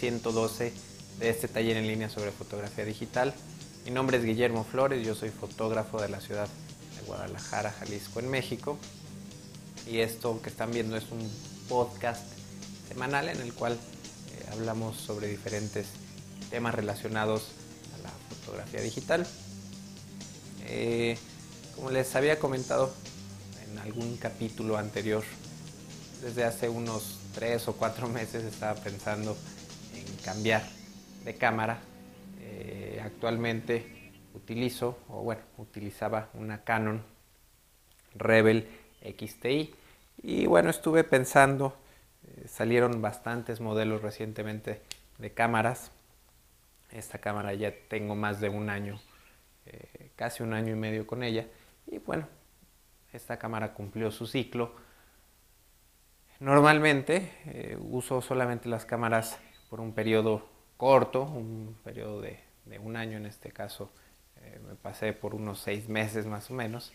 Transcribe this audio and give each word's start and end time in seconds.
bienvenidos 0.00 0.60
al 0.60 0.72
capítulo 0.72 0.72
112 0.72 0.72
de 1.18 1.28
este 1.28 1.48
taller 1.48 1.76
en 1.76 1.86
línea 1.86 2.08
sobre 2.08 2.30
fotografía 2.30 2.84
digital. 2.84 3.34
Mi 3.84 3.90
nombre 3.90 4.18
es 4.18 4.24
Guillermo 4.24 4.64
Flores, 4.64 5.04
yo 5.04 5.14
soy 5.14 5.30
fotógrafo 5.30 6.00
de 6.00 6.08
la 6.08 6.20
ciudad 6.20 6.48
de 6.96 7.06
Guadalajara, 7.06 7.72
Jalisco, 7.72 8.20
en 8.20 8.30
México. 8.30 8.78
Y 9.86 9.98
esto 9.98 10.40
que 10.42 10.50
están 10.50 10.70
viendo 10.70 10.96
es 10.96 11.04
un 11.10 11.28
podcast 11.68 12.24
semanal 12.88 13.28
en 13.28 13.40
el 13.40 13.52
cual 13.52 13.72
eh, 13.74 14.46
hablamos 14.52 14.96
sobre 14.96 15.28
diferentes 15.28 15.86
temas 16.50 16.74
relacionados 16.74 17.48
a 17.94 18.02
la 18.02 18.10
fotografía 18.36 18.80
digital. 18.80 19.26
Eh, 20.66 21.18
como 21.74 21.90
les 21.90 22.14
había 22.14 22.38
comentado 22.38 22.92
en 23.66 23.78
algún 23.78 24.16
capítulo 24.16 24.76
anterior, 24.76 25.24
desde 26.22 26.44
hace 26.44 26.68
unos 26.68 27.18
tres 27.34 27.66
o 27.68 27.72
cuatro 27.72 28.08
meses 28.08 28.44
estaba 28.44 28.74
pensando 28.80 29.32
en 29.32 29.61
cambiar 30.22 30.62
de 31.24 31.34
cámara. 31.34 31.78
Eh, 32.40 33.00
actualmente 33.04 34.12
utilizo, 34.34 34.98
o 35.08 35.22
bueno, 35.22 35.42
utilizaba 35.58 36.28
una 36.34 36.64
Canon 36.64 37.02
Rebel 38.14 38.68
XTI. 39.02 39.74
Y 40.22 40.46
bueno, 40.46 40.70
estuve 40.70 41.04
pensando, 41.04 41.76
eh, 42.24 42.46
salieron 42.48 43.02
bastantes 43.02 43.60
modelos 43.60 44.02
recientemente 44.02 44.82
de 45.18 45.32
cámaras. 45.32 45.90
Esta 46.90 47.18
cámara 47.18 47.54
ya 47.54 47.72
tengo 47.88 48.14
más 48.14 48.40
de 48.40 48.48
un 48.48 48.70
año, 48.70 49.00
eh, 49.66 50.10
casi 50.16 50.42
un 50.42 50.52
año 50.52 50.72
y 50.72 50.78
medio 50.78 51.06
con 51.06 51.22
ella. 51.22 51.46
Y 51.86 51.98
bueno, 51.98 52.28
esta 53.12 53.38
cámara 53.38 53.74
cumplió 53.74 54.10
su 54.10 54.26
ciclo 54.26 54.92
Normalmente 56.40 57.78
uso 57.78 58.20
solamente 58.20 58.68
las 58.68 58.84
cámaras 58.84 59.38
por 59.72 59.80
un 59.80 59.94
periodo 59.94 60.46
corto, 60.76 61.22
un 61.22 61.74
periodo 61.82 62.20
de, 62.20 62.38
un 62.80 62.94
año 62.94 63.16
en 63.16 63.24
este 63.24 63.52
caso. 63.52 63.90
Eh, 64.42 64.60
me 64.68 64.74
pasé 64.74 65.14
por 65.14 65.34
unos 65.34 65.60
seis 65.60 65.88
meses 65.88 66.26
más 66.26 66.50
o 66.50 66.52
menos. 66.52 66.92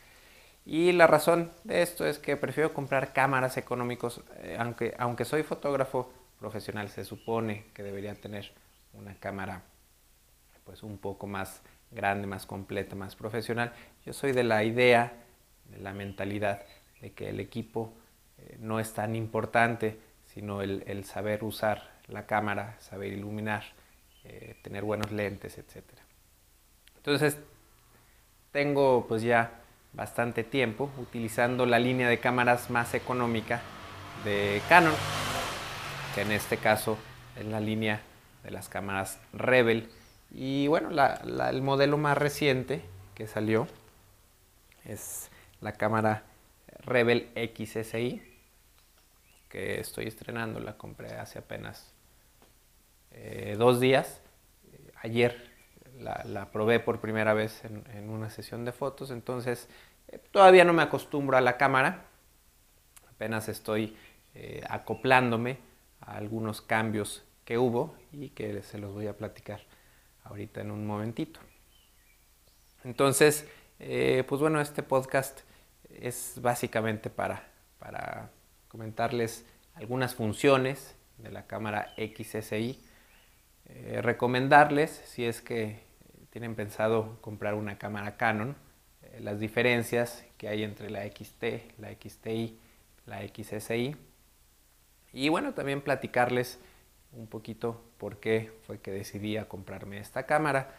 Y 0.64 0.92
la 0.92 1.08
razón 1.08 1.52
de 1.64 1.82
esto 1.82 2.06
es 2.06 2.20
que 2.20 2.38
prefiero 2.38 2.76
comprar 2.76 3.14
cámaras 3.14 3.58
económicos, 3.58 4.22
eh, 4.36 4.58
aunque, 4.60 4.94
aunque 5.00 5.26
soy 5.26 5.42
fotógrafo 5.42 6.14
profesional, 6.40 6.90
se 6.90 7.04
supone 7.04 7.66
que 7.74 7.82
debería 7.82 8.14
tener 8.14 8.52
una 8.94 9.16
cámara 9.16 9.64
pues 10.64 10.84
un 10.84 11.00
poco 11.00 11.26
más 11.26 11.64
grande, 11.90 12.28
más 12.28 12.46
completa, 12.46 12.96
más 12.96 13.16
profesional. 13.16 13.74
Yo 14.06 14.14
soy 14.14 14.34
de 14.34 14.44
la 14.44 14.64
idea, 14.64 15.14
de 15.66 15.80
la 15.80 15.94
mentalidad 15.94 16.62
de 17.02 17.12
que 17.12 17.30
el 17.30 17.40
equipo 17.40 17.92
eh, 18.38 18.58
no 18.60 18.80
es 18.80 18.94
tan 18.94 19.16
importante, 19.16 20.00
sino 20.28 20.62
el, 20.62 21.04
saber 21.06 21.44
usar 21.44 21.97
la 22.08 22.26
cámara, 22.26 22.76
saber 22.80 23.14
iluminar, 23.14 23.64
eh, 24.24 24.56
tener 24.62 24.84
buenos 24.84 25.12
lentes, 25.12 25.58
etc. 25.58 25.84
Entonces, 26.98 27.38
tengo 28.52 29.06
pues 29.08 29.22
ya 29.22 29.52
bastante 29.94 30.44
tiempo 30.44 30.90
utilizando 30.98 31.66
la 31.66 31.80
línea 31.80 32.10
de 32.10 32.20
cámaras 32.20 32.70
más 32.70 32.94
económica 32.94 33.62
de 34.24 34.62
Canon, 34.70 34.94
que 36.14 36.22
en 36.22 36.32
este 36.32 36.58
caso 36.58 36.98
es 37.36 37.46
la 37.46 37.60
línea 37.60 38.02
de 38.44 38.52
las 38.52 38.70
cámaras 38.70 39.20
Rebel. 39.34 39.90
Y 40.32 40.68
bueno, 40.68 40.90
el 40.92 41.62
modelo 41.62 41.98
más 41.98 42.18
reciente 42.18 42.82
que 43.16 43.28
salió 43.28 43.68
es 44.86 45.30
la 45.62 45.74
cámara 45.74 46.24
Rebel 46.80 47.30
XSI, 47.36 48.22
que 49.50 49.80
estoy 49.80 50.08
estrenando, 50.08 50.60
la 50.60 50.78
compré 50.78 51.16
hace 51.16 51.40
apenas 51.40 51.94
eh, 53.12 53.56
dos 53.58 53.80
días. 53.80 54.22
Ayer 55.02 55.52
la, 56.00 56.50
probé 56.52 56.80
por 56.80 57.00
primera 57.00 57.34
vez 57.34 57.64
en, 57.64 58.10
una 58.10 58.30
sesión 58.30 58.66
de 58.66 58.72
fotos, 58.72 59.12
entonces 59.12 59.68
eh, 60.08 60.20
todavía 60.32 60.64
no 60.64 60.74
me 60.74 60.84
acostumbro 60.84 61.38
a 61.38 61.42
la 61.42 61.58
cámara, 61.58 62.06
apenas 63.10 63.50
estoy 63.50 63.96
eh, 64.36 64.64
acoplándome 64.70 65.58
a 66.02 66.18
algunos 66.18 66.62
cambios 66.62 67.24
que 67.46 67.58
hubo 67.58 67.96
y 68.12 68.30
que 68.30 68.62
se 68.62 68.78
los 68.78 68.94
voy 68.94 69.08
a 69.08 69.18
platicar 69.18 69.62
ahorita 70.24 70.62
en 70.62 70.72
un 70.72 70.86
momentito. 70.86 71.40
Entonces, 72.84 73.48
pues 73.78 74.42
bueno, 74.42 74.62
este 74.62 74.84
podcast 74.84 75.42
es 75.90 76.40
básicamente 76.42 77.10
para, 77.10 77.48
para 77.80 78.30
comentarles 78.68 79.46
algunas 79.76 80.16
funciones 80.16 80.96
de 81.18 81.32
la 81.32 81.46
cámara 81.48 81.94
XSI, 81.98 82.80
eh, 83.70 84.02
recomendarles 84.02 84.92
si 85.06 85.26
es 85.26 85.42
que 85.42 85.82
tienen 86.30 86.56
pensado 86.56 87.18
comprar 87.22 87.54
una 87.54 87.78
cámara 87.78 88.18
Canon, 88.18 88.56
eh, 89.04 89.20
las 89.22 89.40
diferencias 89.40 90.26
que 90.38 90.48
hay 90.48 90.64
entre 90.64 90.90
la 90.90 91.04
XT, 91.06 91.80
la 91.80 91.90
XTI, 91.94 92.58
la 93.06 93.22
XSI 93.22 93.96
y 95.14 95.30
bueno, 95.30 95.54
también 95.54 95.82
platicarles 95.82 96.60
un 97.14 97.28
poquito 97.28 97.82
por 97.98 98.20
qué 98.20 98.52
fue 98.68 98.80
que 98.80 98.92
decidí 98.92 99.38
a 99.38 99.48
comprarme 99.48 100.00
esta 100.00 100.28
cámara. 100.28 100.76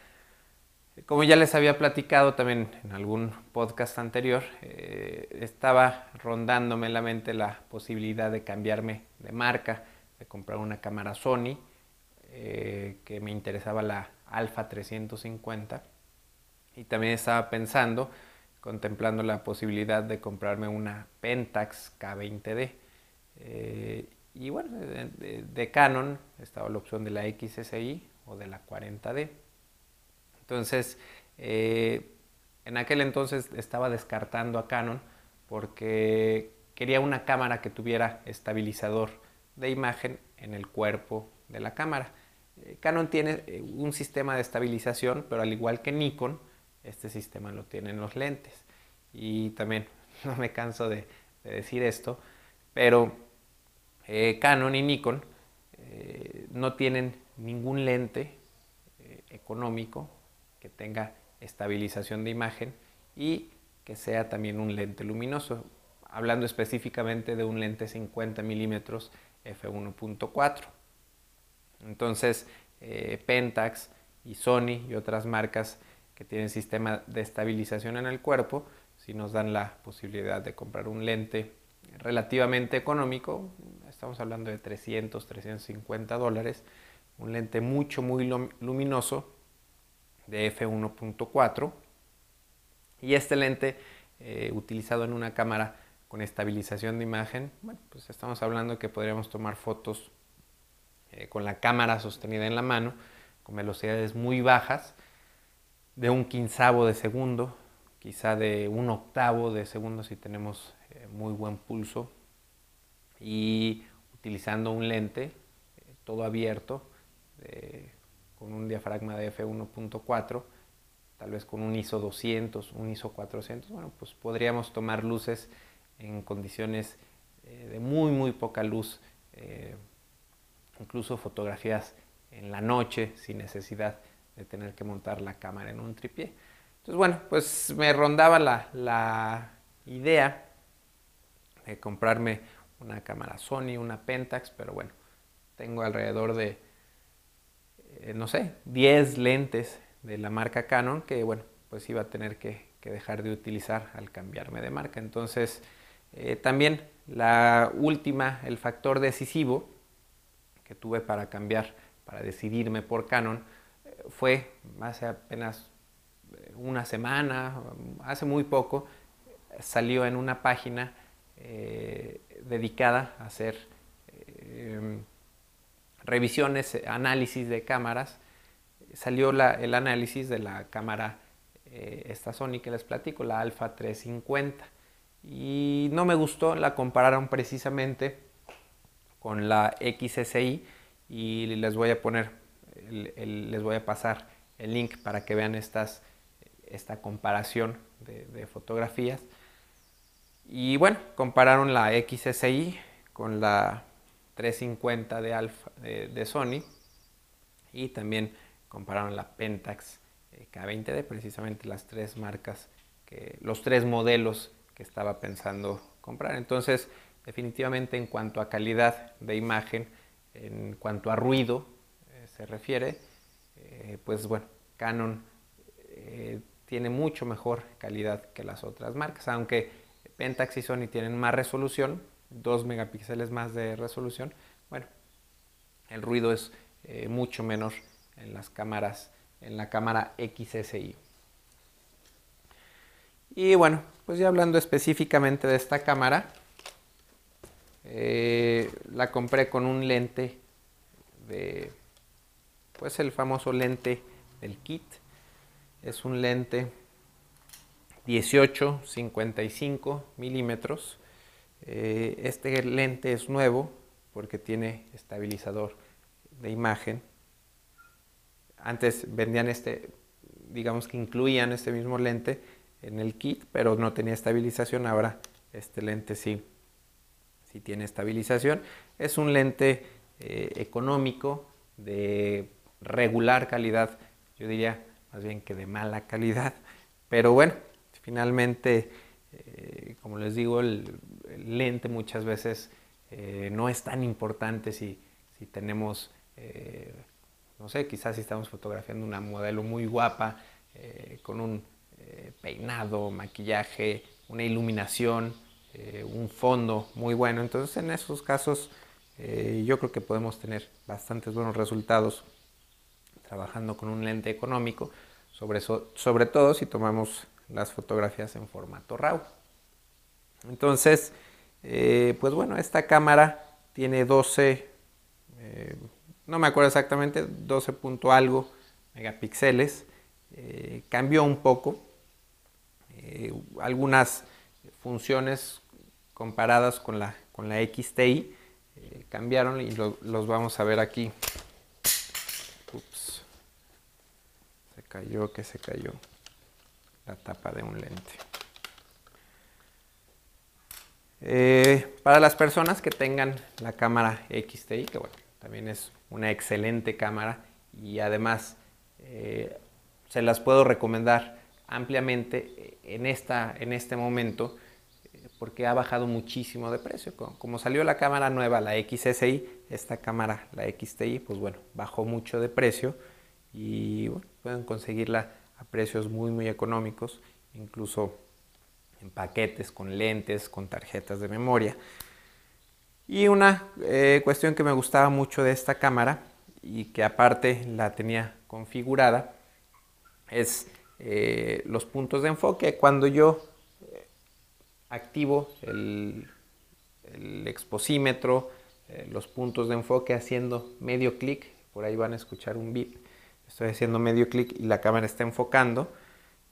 Como 1.06 1.24
ya 1.24 1.36
les 1.36 1.54
había 1.54 1.78
platicado 1.78 2.34
también 2.34 2.70
en 2.84 2.92
algún 2.92 3.32
podcast 3.52 3.98
anterior, 3.98 4.42
eh, 4.62 5.28
estaba 5.40 6.08
rondándome 6.14 6.88
en 6.88 6.92
la 6.92 7.02
mente 7.02 7.34
la 7.34 7.60
posibilidad 7.68 8.30
de 8.30 8.44
cambiarme 8.44 9.02
de 9.18 9.32
marca, 9.32 9.84
de 10.18 10.26
comprar 10.26 10.58
una 10.58 10.80
cámara 10.80 11.14
Sony, 11.14 11.58
eh, 12.40 12.98
que 13.04 13.18
me 13.18 13.32
interesaba 13.32 13.82
la 13.82 14.10
Alpha 14.26 14.68
350. 14.68 15.82
Y 16.76 16.84
también 16.84 17.14
estaba 17.14 17.50
pensando, 17.50 18.10
contemplando 18.60 19.24
la 19.24 19.42
posibilidad 19.42 20.04
de 20.04 20.20
comprarme 20.20 20.68
una 20.68 21.08
Pentax 21.20 21.94
K20D. 21.98 22.70
Eh, 23.40 24.08
y 24.34 24.50
bueno, 24.50 24.78
de, 24.78 25.42
de 25.42 25.70
Canon 25.72 26.16
estaba 26.38 26.68
la 26.68 26.78
opción 26.78 27.02
de 27.02 27.10
la 27.10 27.22
XSI 27.22 28.08
o 28.24 28.36
de 28.36 28.46
la 28.46 28.64
40D. 28.64 29.30
Entonces, 30.40 30.96
eh, 31.38 32.14
en 32.64 32.76
aquel 32.76 33.00
entonces 33.00 33.50
estaba 33.56 33.90
descartando 33.90 34.60
a 34.60 34.68
Canon 34.68 35.00
porque 35.48 36.52
quería 36.76 37.00
una 37.00 37.24
cámara 37.24 37.60
que 37.62 37.70
tuviera 37.70 38.22
estabilizador 38.26 39.10
de 39.56 39.70
imagen 39.70 40.20
en 40.36 40.54
el 40.54 40.68
cuerpo 40.68 41.28
de 41.48 41.58
la 41.58 41.74
cámara. 41.74 42.12
Eh, 42.64 42.76
Canon 42.80 43.08
tiene 43.08 43.42
eh, 43.46 43.62
un 43.62 43.92
sistema 43.92 44.34
de 44.34 44.42
estabilización, 44.42 45.26
pero 45.28 45.42
al 45.42 45.52
igual 45.52 45.82
que 45.82 45.92
Nikon, 45.92 46.38
este 46.84 47.10
sistema 47.10 47.52
lo 47.52 47.64
tienen 47.64 48.00
los 48.00 48.16
lentes. 48.16 48.64
Y 49.12 49.50
también 49.50 49.86
no 50.24 50.36
me 50.36 50.52
canso 50.52 50.88
de, 50.88 51.06
decir 51.44 51.82
esto, 51.82 52.18
pero 52.74 53.16
Canon 54.40 54.74
y 54.74 54.82
Nikon 54.82 55.24
no 56.50 56.74
tienen 56.74 57.14
ningún 57.38 57.86
lente 57.86 58.34
económico 59.30 60.10
que 60.60 60.68
tenga 60.68 61.14
estabilización 61.40 62.24
de 62.24 62.30
imagen 62.30 62.74
y 63.16 63.50
que 63.84 63.96
sea 63.96 64.28
también 64.28 64.60
un 64.60 64.76
lente 64.76 65.04
luminoso, 65.04 65.64
hablando 66.10 66.44
específicamente 66.44 67.36
de 67.36 67.44
un 67.44 67.60
lente 67.60 67.88
50 67.88 68.42
milímetros 68.42 69.10
f1.4. 69.44 70.64
Entonces, 71.84 72.46
eh, 72.80 73.22
Pentax 73.24 73.90
y 74.24 74.34
Sony 74.34 74.86
y 74.88 74.94
otras 74.94 75.26
marcas 75.26 75.78
que 76.14 76.24
tienen 76.24 76.50
sistema 76.50 77.02
de 77.06 77.20
estabilización 77.20 77.96
en 77.96 78.06
el 78.06 78.20
cuerpo, 78.20 78.66
si 78.96 79.14
nos 79.14 79.32
dan 79.32 79.52
la 79.52 79.76
posibilidad 79.84 80.42
de 80.42 80.54
comprar 80.54 80.88
un 80.88 81.04
lente 81.04 81.52
relativamente 81.98 82.76
económico, 82.76 83.48
estamos 83.88 84.20
hablando 84.20 84.50
de 84.50 84.58
300, 84.58 85.26
350 85.26 86.16
dólares, 86.16 86.64
un 87.18 87.32
lente 87.32 87.60
mucho, 87.60 88.02
muy 88.02 88.28
luminoso, 88.60 89.32
de 90.26 90.54
f1.4 90.54 91.72
y 93.00 93.14
este 93.14 93.36
lente 93.36 93.76
eh, 94.20 94.50
utilizado 94.52 95.04
en 95.04 95.12
una 95.12 95.34
cámara 95.34 95.76
con 96.06 96.22
estabilización 96.22 96.98
de 96.98 97.04
imagen, 97.04 97.50
bueno, 97.62 97.80
pues 97.90 98.08
estamos 98.10 98.42
hablando 98.42 98.78
que 98.78 98.88
podríamos 98.88 99.30
tomar 99.30 99.56
fotos 99.56 100.10
eh, 101.18 101.28
con 101.28 101.44
la 101.44 101.60
cámara 101.60 102.00
sostenida 102.00 102.46
en 102.46 102.54
la 102.54 102.62
mano 102.62 102.94
con 103.42 103.56
velocidades 103.56 104.14
muy 104.14 104.40
bajas 104.40 104.94
de 105.96 106.10
un 106.10 106.26
quinzavo 106.26 106.86
de 106.86 106.94
segundo, 106.94 107.56
quizá 107.98 108.36
de 108.36 108.68
un 108.68 108.90
octavo 108.90 109.52
de 109.52 109.66
segundo 109.66 110.02
si 110.02 110.16
tenemos 110.16 110.74
eh, 110.90 111.06
muy 111.10 111.32
buen 111.32 111.56
pulso. 111.56 112.10
Y 113.20 113.84
utilizando 114.14 114.70
un 114.70 114.88
lente 114.88 115.32
todo 116.04 116.24
abierto 116.24 116.82
con 118.38 118.52
un 118.52 118.68
diafragma 118.68 119.16
de 119.16 119.32
f1.4, 119.32 120.42
tal 121.18 121.30
vez 121.30 121.44
con 121.44 121.62
un 121.62 121.74
ISO 121.74 121.98
200, 121.98 122.72
un 122.72 122.90
ISO 122.90 123.12
400, 123.12 123.70
bueno, 123.70 123.92
pues 123.98 124.14
podríamos 124.14 124.72
tomar 124.72 125.04
luces 125.04 125.50
en 125.98 126.22
condiciones 126.22 126.96
eh, 127.44 127.68
de 127.72 127.80
muy, 127.80 128.12
muy 128.12 128.32
poca 128.32 128.62
luz, 128.62 129.00
eh, 129.32 129.74
incluso 130.80 131.16
fotografías 131.16 131.94
en 132.30 132.50
la 132.50 132.60
noche 132.60 133.12
sin 133.16 133.38
necesidad 133.38 133.98
de 134.36 134.44
tener 134.44 134.74
que 134.74 134.84
montar 134.84 135.20
la 135.20 135.34
cámara 135.34 135.70
en 135.70 135.80
un 135.80 135.94
tripié. 135.94 136.32
Entonces, 136.78 136.96
bueno, 136.96 137.20
pues 137.28 137.74
me 137.76 137.92
rondaba 137.92 138.38
la, 138.38 139.50
idea 139.86 140.44
de 141.64 141.80
comprarme 141.80 142.42
una 142.80 143.02
cámara 143.02 143.38
Sony, 143.38 143.78
una 143.78 144.02
Pentax, 144.02 144.50
pero 144.50 144.74
bueno, 144.74 144.90
tengo 145.56 145.82
alrededor 145.82 146.34
de, 146.34 146.58
eh, 148.00 148.12
no 148.14 148.28
sé, 148.28 148.54
10 148.66 149.16
lentes 149.16 149.80
de 150.02 150.18
la 150.18 150.28
marca 150.28 150.66
Canon 150.66 151.00
que, 151.00 151.24
bueno, 151.24 151.42
pues 151.70 151.88
iba 151.88 152.02
a 152.02 152.10
tener 152.10 152.38
que, 152.38 152.68
dejar 152.82 153.22
de 153.22 153.30
utilizar 153.30 153.90
al 153.92 154.10
cambiarme 154.10 154.62
de 154.62 154.70
marca. 154.70 154.98
Entonces, 154.98 155.62
eh, 156.14 156.36
también 156.36 156.88
la 157.06 157.70
última, 157.74 158.40
el 158.44 158.56
factor 158.56 158.98
decisivo 158.98 159.68
que 160.68 160.74
tuve 160.74 161.00
para 161.00 161.28
cambiar, 161.28 161.74
para 162.04 162.22
decidirme 162.22 162.82
por 162.82 163.06
Canon, 163.06 163.42
eh, 163.84 164.04
fue 164.10 164.52
hace 164.80 165.06
apenas 165.06 165.70
eh, 166.36 166.52
una 166.56 166.84
semana, 166.84 167.60
hace 168.04 168.26
muy 168.26 168.44
poco, 168.44 168.86
salió 169.58 170.06
en 170.06 170.16
una 170.16 170.42
página 170.42 170.92
dedicada 172.44 173.14
a 173.20 173.26
hacer 173.26 173.56
revisiones, 176.04 176.80
análisis 176.86 177.48
de 177.48 177.64
cámaras. 177.64 178.18
Salió 178.92 179.30
el 179.30 179.74
análisis 179.74 180.28
de 180.28 180.38
la 180.38 180.64
cámara 180.68 181.18
eh, 181.66 182.04
esta 182.06 182.32
Sony 182.32 182.60
que 182.62 182.70
les 182.70 182.84
platico, 182.84 183.24
la 183.24 183.40
Alpha 183.40 183.74
350. 183.74 184.64
Y 185.24 185.88
no 185.92 186.04
me 186.04 186.14
gustó, 186.14 186.54
la 186.54 186.74
compararon 186.74 187.28
precisamente 187.28 188.18
con 189.18 189.48
la 189.48 189.74
XSI 189.80 190.64
y 191.08 191.46
les 191.46 191.74
voy 191.74 191.90
a 191.90 192.00
poner, 192.00 192.30
les 192.90 193.62
voy 193.62 193.76
a 193.76 193.84
pasar 193.84 194.28
el 194.58 194.74
link 194.74 194.98
para 194.98 195.24
que 195.24 195.34
vean 195.34 195.54
esta 195.54 197.00
comparación 197.00 197.78
de, 198.00 198.46
fotografías. 198.46 199.20
Y 200.48 200.76
bueno, 200.76 200.98
compararon 201.14 201.74
la 201.74 201.90
XSI 201.90 202.78
con 203.12 203.40
la 203.40 203.84
350 204.34 205.20
de, 205.20 205.34
Alpha, 205.34 205.70
de 205.80 206.26
Sony 206.26 206.62
y 207.72 207.88
también 207.88 208.32
compararon 208.68 209.16
la 209.16 209.36
Pentax 209.36 210.00
K20D, 210.52 211.04
precisamente 211.04 211.68
las 211.68 211.86
tres 211.86 212.16
marcas, 212.16 212.68
que, 213.06 213.38
los 213.40 213.62
tres 213.62 213.84
modelos 213.84 214.52
que 214.74 214.82
estaba 214.82 215.20
pensando 215.20 215.80
comprar. 216.00 216.36
Entonces, 216.36 216.88
definitivamente 217.28 217.98
en 217.98 218.06
cuanto 218.06 218.40
a 218.40 218.48
calidad 218.48 219.12
de 219.20 219.36
imagen, 219.36 219.86
en 220.32 220.76
cuanto 220.78 221.10
a 221.10 221.16
ruido 221.16 221.66
eh, 222.10 222.26
se 222.26 222.46
refiere, 222.46 222.96
eh, 223.56 223.98
pues 224.02 224.26
bueno, 224.26 224.46
Canon 224.78 225.22
eh, 225.90 226.40
tiene 226.64 226.88
mucho 226.88 227.26
mejor 227.26 227.64
calidad 227.76 228.32
que 228.32 228.44
las 228.44 228.64
otras 228.64 228.94
marcas, 228.94 229.28
aunque 229.28 229.70
Pentax 230.16 230.56
y 230.56 230.62
Sony 230.62 230.86
tienen 230.90 231.18
más 231.18 231.34
resolución, 231.34 232.00
2 232.30 232.64
megapíxeles 232.64 233.30
más 233.30 233.52
de 233.52 233.76
resolución, 233.76 234.32
bueno, 234.70 234.86
el 235.90 236.00
ruido 236.00 236.32
es 236.32 236.50
mucho 237.10 237.42
menor 237.42 237.74
en 238.16 238.32
las 238.32 238.48
cámaras 238.48 239.10
en 239.42 239.58
la 239.58 239.68
cámara 239.68 240.14
XSI. 240.16 240.96
Y 243.34 243.54
bueno, 243.54 243.82
pues 244.06 244.18
ya 244.18 244.28
hablando 244.28 244.56
específicamente 244.56 245.46
de 245.46 245.56
esta 245.56 245.84
cámara, 245.84 246.32
eh, 247.88 248.70
la 248.92 249.10
compré 249.10 249.48
con 249.48 249.66
un 249.66 249.88
lente 249.88 250.38
de, 251.26 251.72
pues 252.78 253.00
el 253.00 253.10
famoso 253.12 253.52
lente 253.52 254.00
del 254.40 254.56
kit. 254.58 254.82
Es 255.82 256.04
un 256.04 256.20
lente 256.20 256.70
18-55 258.06 260.02
milímetros. 260.16 260.98
Eh, 261.62 262.20
este 262.22 262.62
lente 262.62 263.12
es 263.12 263.28
nuevo 263.28 263.72
porque 264.12 264.38
tiene 264.38 264.86
estabilizador 264.94 265.76
de 266.40 266.50
imagen 266.50 267.02
antes 268.62 269.06
vendían 269.14 269.48
este, 269.48 269.90
digamos 270.50 270.88
que 270.88 270.96
incluían 270.96 271.52
este 271.52 271.72
mismo 271.72 271.98
lente 271.98 272.40
en 272.82 273.00
el 273.00 273.14
kit, 273.14 273.44
pero 273.52 273.76
no 273.76 273.92
tenía 273.92 274.14
estabilización. 274.14 274.86
Ahora 274.86 275.20
este 275.52 275.82
lente 275.82 276.14
sí, 276.14 276.42
sí 277.58 277.60
tiene 277.60 277.84
estabilización. 277.84 278.62
Es 278.98 279.18
un 279.18 279.32
lente 279.32 279.84
eh, 280.20 280.52
económico, 280.56 281.46
de 281.76 282.50
regular 282.80 283.48
calidad, 283.48 283.98
yo 284.38 284.46
diría 284.48 284.84
más 285.12 285.24
bien 285.24 285.40
que 285.40 285.54
de 285.54 285.66
mala 285.66 286.06
calidad. 286.06 286.54
Pero 287.08 287.32
bueno, 287.32 287.54
finalmente, 288.02 288.90
eh, 289.32 289.96
como 290.02 290.18
les 290.18 290.34
digo, 290.34 290.60
el, 290.60 290.84
lente 291.46 291.88
muchas 291.88 292.24
veces 292.24 292.70
eh, 293.10 293.48
no 293.52 293.68
es 293.68 293.82
tan 293.82 294.02
importante 294.04 294.72
si, 294.72 295.00
si 295.38 295.46
tenemos 295.46 296.10
no 297.58 297.68
sé, 297.68 297.88
quizás 297.88 298.14
si 298.14 298.20
estamos 298.20 298.48
fotografiando 298.48 299.04
una 299.04 299.20
modelo 299.20 299.64
muy 299.64 299.86
guapa, 299.86 300.36
con 301.22 301.40
un 301.40 301.64
peinado, 302.40 303.10
maquillaje, 303.10 304.04
una 304.28 304.44
iluminación, 304.44 305.34
eh, 305.74 306.04
un 306.04 306.28
fondo 306.28 306.88
muy 306.94 307.14
bueno. 307.14 307.40
Entonces 307.40 307.76
en 307.76 307.90
esos 307.90 308.22
casos 308.22 308.70
yo 309.64 309.80
creo 309.80 309.90
que 309.90 310.00
podemos 310.00 310.38
tener 310.38 310.68
bastantes 310.86 311.34
buenos 311.34 311.56
resultados 311.56 312.22
trabajando 313.26 313.76
con 313.76 313.88
un 313.88 314.04
lente 314.04 314.30
económico, 314.30 314.92
sobre, 315.32 315.60
sobre 315.60 316.26
todo 316.26 316.54
si 316.54 316.66
tomamos 316.66 317.26
las 317.48 317.72
fotografías 317.72 318.36
en 318.36 318.46
formato 318.46 318.96
RAW. 318.96 319.20
Entonces, 320.48 321.12
pues 321.60 322.32
bueno, 322.32 322.58
esta 322.58 322.86
cámara 322.86 323.58
tiene 323.72 324.04
12 324.04 324.68
no 326.28 326.38
me 326.38 326.46
acuerdo 326.46 326.68
exactamente, 326.68 327.26
12 327.26 327.72
punto 327.72 328.12
algo 328.12 328.52
megapíxeles. 328.94 329.86
Eh, 330.32 330.82
cambió 330.90 331.24
un 331.24 331.38
poco. 331.38 331.80
Eh, 332.98 333.32
algunas 333.60 334.24
funciones 334.82 335.60
comparadas 336.14 336.80
con 336.80 336.98
la, 336.98 337.14
con 337.32 337.48
la 337.48 337.56
XTI 337.56 338.34
eh, 338.76 339.06
cambiaron 339.08 339.60
y 339.60 339.70
los 339.70 340.26
vamos 340.26 340.58
a 340.60 340.64
ver 340.64 340.80
aquí. 340.80 341.10
Ups. 342.72 343.22
Se 344.74 344.82
cayó, 344.82 345.32
que 345.32 345.44
se 345.44 345.58
cayó 345.58 345.92
la 347.06 347.16
tapa 347.16 347.52
de 347.52 347.62
un 347.62 347.80
lente. 347.80 348.12
para 352.02 352.20
las 352.20 352.36
personas 352.36 352.80
que 352.80 352.90
tengan 352.90 353.36
la 353.60 353.72
cámara 353.72 354.26
XTI, 354.28 354.84
que 354.86 354.98
bueno, 354.98 355.14
también 355.40 355.68
es 355.68 355.92
una 356.10 356.30
excelente 356.30 356.96
cámara 356.96 357.44
y 357.82 357.98
además 358.00 358.56
eh, 359.00 359.58
se 360.08 360.22
las 360.22 360.40
puedo 360.40 360.64
recomendar 360.64 361.38
ampliamente 361.66 362.78
en, 362.82 363.06
esta, 363.06 363.54
en 363.58 363.72
este 363.72 363.96
momento 363.96 364.56
eh, 364.56 364.67
porque 365.38 365.66
ha 365.66 365.74
bajado 365.74 366.06
muchísimo 366.06 366.70
de 366.70 366.78
precio. 366.78 367.14
Como 367.16 367.58
salió 367.58 367.84
la 367.84 367.96
cámara 367.96 368.30
nueva, 368.30 368.60
la 368.60 368.72
XSI, 368.72 369.48
esta 369.70 369.98
cámara, 369.98 370.48
la 370.52 370.64
XTI, 370.64 371.20
pues 371.20 371.38
bueno, 371.38 371.58
bajó 371.74 372.04
mucho 372.04 372.40
de 372.40 372.48
precio 372.48 372.94
y 373.52 374.08
pueden 374.42 374.64
conseguirla 374.64 375.32
a 375.58 375.64
precios 375.64 376.08
muy 376.08 376.30
muy 376.30 376.48
económicos, 376.48 377.20
incluso 377.54 378.18
en 379.00 379.10
paquetes 379.10 379.70
con 379.70 379.96
lentes, 379.96 380.48
con 380.48 380.68
tarjetas 380.68 381.20
de 381.20 381.28
memoria. 381.28 381.76
Y 383.06 383.28
una 383.28 383.68
eh, 383.82 384.20
cuestión 384.24 384.54
que 384.54 384.64
me 384.64 384.72
gustaba 384.72 385.08
mucho 385.08 385.42
de 385.42 385.52
esta 385.52 385.76
cámara 385.76 386.24
y 386.62 386.86
que 386.86 387.04
aparte 387.04 387.64
la 387.66 387.94
tenía 387.94 388.34
configurada 388.46 389.34
es 390.30 390.68
eh, 390.98 391.62
los 391.64 391.84
puntos 391.84 392.22
de 392.22 392.28
enfoque. 392.28 392.76
Cuando 392.76 393.06
yo 393.06 393.40
activo 394.90 395.48
el, 395.62 396.28
exposímetro, 397.46 398.50
los 399.10 399.26
puntos 399.26 399.68
de 399.68 399.74
enfoque 399.74 400.14
haciendo 400.14 400.72
medio 400.80 401.18
clic, 401.18 401.46
por 401.72 401.84
ahí 401.84 401.96
van 401.96 402.12
a 402.12 402.16
escuchar 402.16 402.56
un 402.56 402.72
bip, 402.72 402.96
estoy 403.46 403.68
haciendo 403.68 403.98
medio 403.98 404.28
clic 404.28 404.52
y 404.58 404.64
la 404.64 404.80
cámara 404.80 405.06
está 405.06 405.22
enfocando 405.22 405.88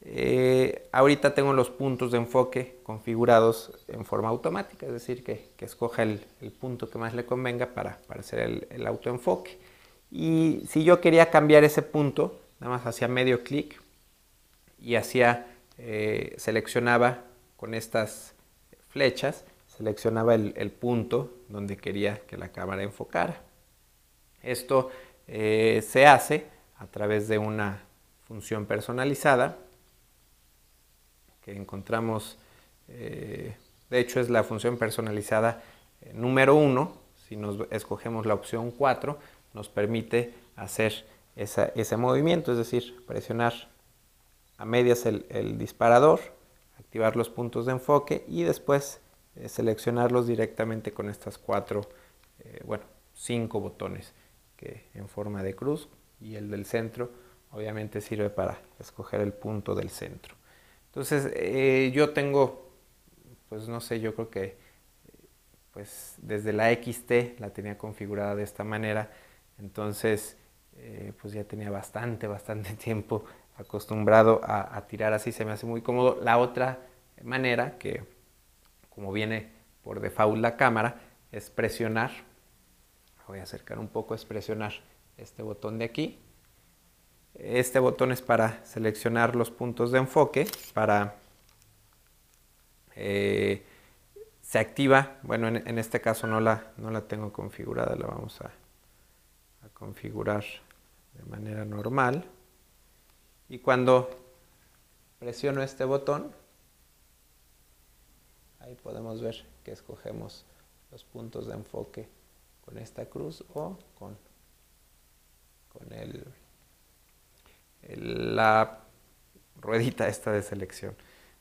eh, 0.02 0.88
ahorita 0.93 1.35
tengo 1.35 1.52
los 1.52 1.71
puntos 1.71 2.12
de 2.12 2.19
enfoque 2.19 2.78
configurados 2.85 3.73
en 3.88 4.05
forma 4.05 4.28
automática, 4.28 4.87
es 4.87 4.93
decir, 4.93 5.25
que, 5.25 5.50
escoja 5.59 6.05
el, 6.05 6.21
punto 6.61 6.88
que 6.90 6.99
más 6.99 7.14
le 7.14 7.26
convenga 7.26 7.75
para, 7.75 7.99
hacer 8.09 8.66
el, 8.71 8.87
autoenfoque. 8.87 9.59
Y 10.11 10.62
si 10.69 10.85
yo 10.85 11.00
quería 11.00 11.31
cambiar 11.31 11.64
ese 11.64 11.83
punto, 11.83 12.38
nada 12.61 12.76
más 12.76 12.87
hacía 12.87 13.09
medio 13.09 13.43
clic 13.43 13.81
y 14.81 14.95
hacía, 14.95 15.47
eh, 15.78 16.35
seleccionaba 16.38 17.25
con 17.57 17.75
estas 17.75 18.35
flechas, 18.89 19.45
seleccionaba 19.67 20.35
el, 20.35 20.71
punto 20.71 21.33
donde 21.49 21.77
quería 21.77 22.21
que 22.27 22.37
la 22.37 22.49
cámara 22.49 22.83
enfocara. 22.83 23.41
Esto 24.43 24.91
eh, 25.27 25.85
se 25.87 26.07
hace 26.07 26.47
a 26.79 26.87
través 26.87 27.29
de 27.29 27.39
una 27.39 27.83
función 28.27 28.67
personalizada 28.67 29.59
que 31.45 31.57
encontramos, 31.57 32.39
eh, 32.89 33.55
de 33.91 34.01
hecho 34.01 34.21
es 34.21 34.29
la 34.31 34.43
función 34.43 34.79
personalizada 34.79 35.63
eh, 36.01 36.13
número 36.15 36.57
1, 36.57 36.93
si 37.29 37.37
nos 37.37 37.67
escogemos 37.71 38.27
la 38.27 38.35
opción 38.35 38.71
4, 38.71 39.19
nos 39.55 39.69
permite 39.69 40.35
hacer 40.57 41.07
ese 41.37 41.97
movimiento, 41.97 42.53
es 42.53 42.59
decir, 42.59 43.05
presionar 43.07 43.53
a 44.59 44.65
medias 44.65 45.05
el, 45.07 45.59
disparador, 45.59 46.21
activar 46.78 47.16
los 47.16 47.28
puntos 47.28 47.66
de 47.66 47.73
enfoque 47.73 48.25
y 48.28 48.42
después 48.42 49.00
seleccionarlos 49.47 50.26
directamente 50.26 50.92
con 50.92 51.11
estas 51.11 51.37
cuatro, 51.38 51.83
bueno, 52.64 52.85
cinco 53.12 53.61
botones 53.61 54.14
que 54.56 54.88
en 54.95 55.09
forma 55.09 55.42
de 55.42 55.54
cruz 55.54 55.88
y 56.21 56.37
el 56.37 56.50
del 56.50 56.64
centro 56.64 57.11
obviamente 57.50 58.00
sirve 58.00 58.30
para 58.30 58.59
escoger 58.78 59.21
el 59.21 59.33
punto 59.33 59.75
del 59.75 59.90
centro. 59.90 60.35
Entonces 60.87 61.30
eh, 61.35 61.90
yo 61.95 62.11
tengo, 62.11 62.71
pues 63.49 63.68
no 63.68 63.80
sé, 63.80 64.00
yo 64.00 64.14
creo 64.14 64.30
que 64.30 64.56
pues 65.73 66.14
desde 66.18 66.52
la 66.52 66.73
XT 66.73 67.38
la 67.38 67.50
tenía 67.50 67.76
configurada 67.76 68.35
de 68.35 68.42
esta 68.42 68.64
manera, 68.64 69.12
entonces 69.59 70.37
eh, 70.76 71.12
pues 71.21 71.35
ya 71.35 71.45
tenía 71.45 71.71
bastante, 71.71 72.26
bastante 72.26 72.75
tiempo 72.83 73.25
acostumbrado 73.57 74.41
a, 74.45 74.77
a, 74.77 74.87
tirar 74.87 75.13
así, 75.13 75.33
se 75.33 75.45
me 75.45 75.53
hace 75.53 75.67
muy 75.67 75.83
cómodo. 75.83 76.19
La 76.23 76.39
otra 76.39 76.81
manera 77.23 77.79
que 77.79 78.05
como 78.91 79.13
viene 79.13 79.51
por 79.83 80.01
default 80.01 80.39
la 80.39 80.57
cámara 80.57 81.01
es 81.33 81.51
presionar 81.51 82.11
voy 83.29 83.41
a 83.41 83.43
acercar 83.43 83.79
un 83.79 83.89
poco, 83.89 84.15
es 84.15 84.25
presionar 84.25 84.73
este 85.17 85.43
botón 85.43 85.79
de 85.79 85.85
aquí. 85.85 86.19
Este 87.35 87.79
botón 87.79 88.13
es 88.13 88.23
para 88.23 88.65
seleccionar 88.65 89.37
los 89.37 89.51
puntos 89.51 89.93
de 89.93 89.99
enfoque, 89.99 90.47
para... 90.75 91.17
Eh, 92.95 93.65
se 94.41 94.59
activa, 94.61 95.19
bueno, 95.23 95.49
en, 95.49 95.79
este 95.79 96.01
caso 96.01 96.29
no 96.29 96.41
la, 96.41 96.69
no 96.77 96.91
la 96.93 97.03
tengo 97.03 97.33
configurada, 97.33 97.97
la 97.97 98.07
vamos 98.07 98.41
a, 98.41 98.47
a 98.47 99.69
configurar 99.75 100.45
de 101.15 101.25
manera 101.25 101.65
normal. 101.65 102.25
Y 103.49 103.59
cuando 103.59 104.11
presiono 105.19 105.62
este 105.62 105.85
botón, 105.85 106.33
ahí 108.61 108.75
podemos 108.75 109.21
ver 109.21 109.45
que 109.65 109.73
escogemos 109.73 110.45
los 110.91 111.05
puntos 111.05 111.47
de 111.47 111.55
enfoque 111.55 112.09
con 112.65 112.79
esta 112.79 113.07
cruz 113.07 113.45
o 113.55 113.79
con, 113.99 114.17
con 115.73 115.93
el, 115.93 116.25
la 118.35 118.81
ruedita 119.61 120.09
esta 120.09 120.33
de 120.33 120.43
selección. 120.43 120.95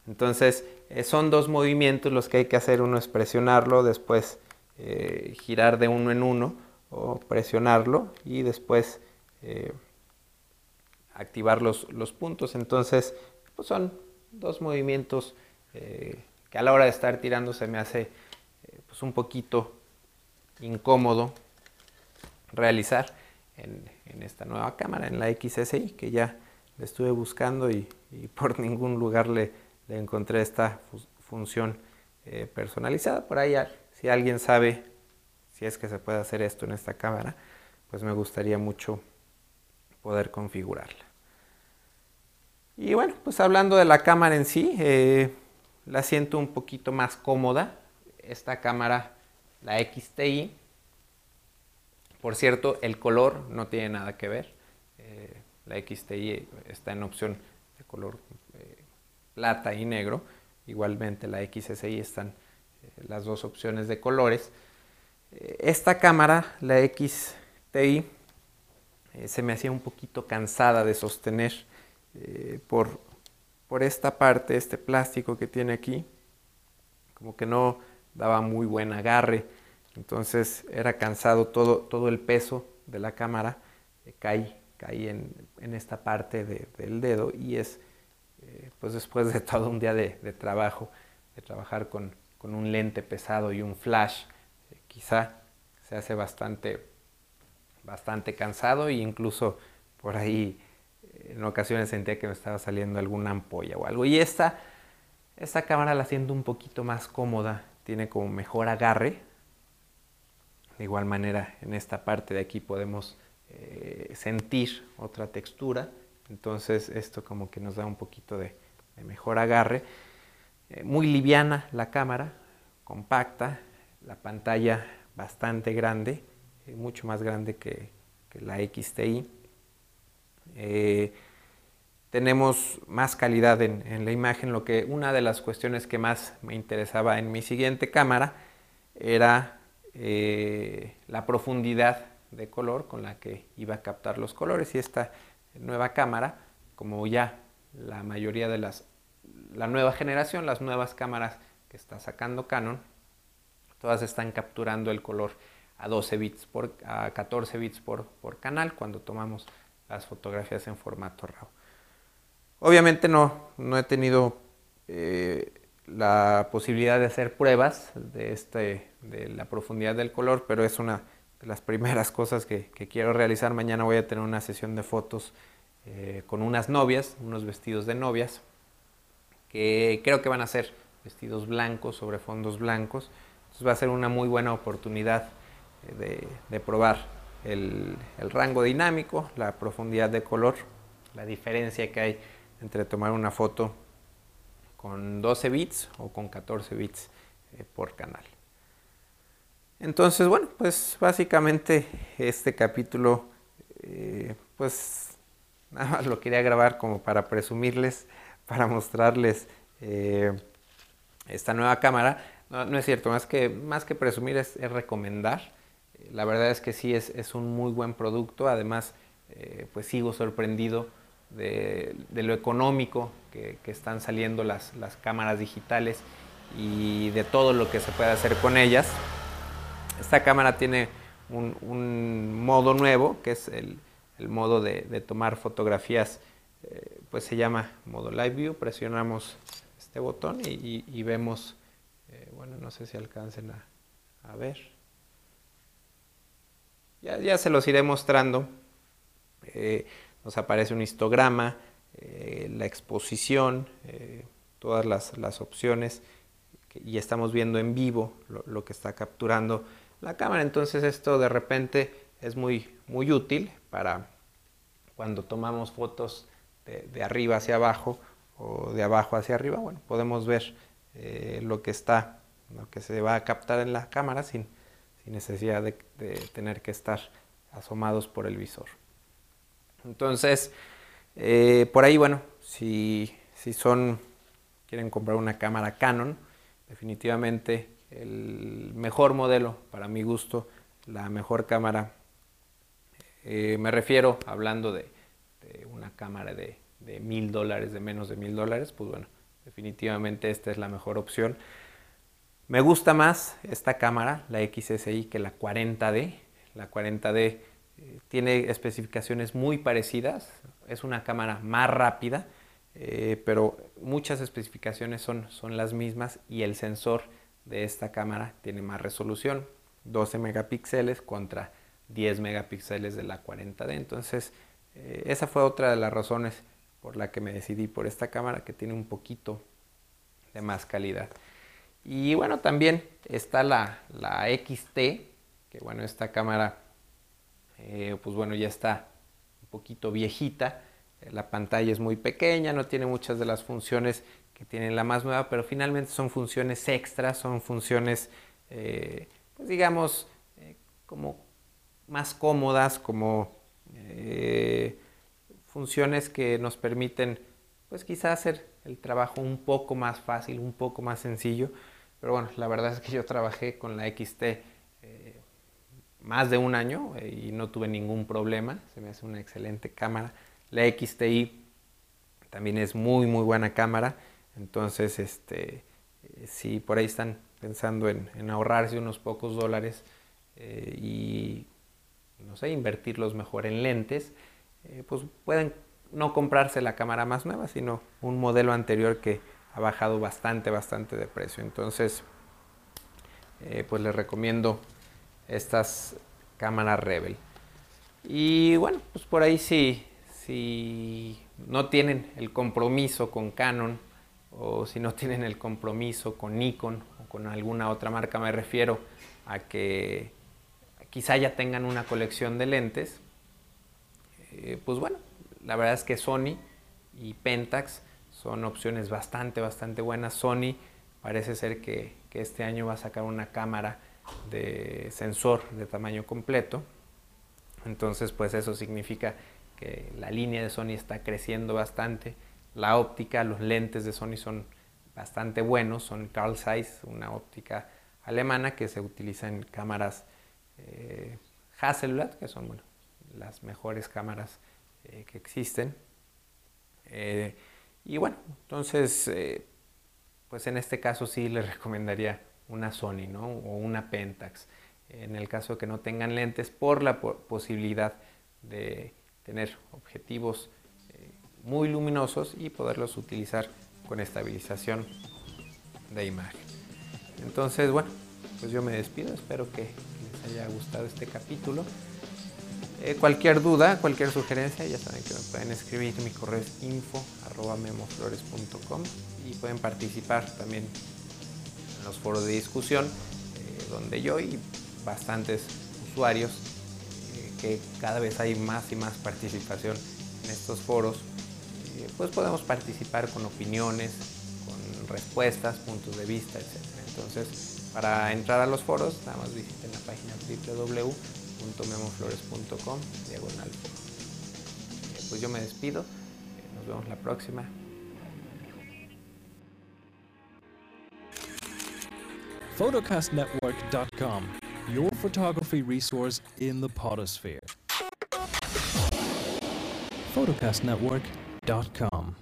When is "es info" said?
476.40-477.04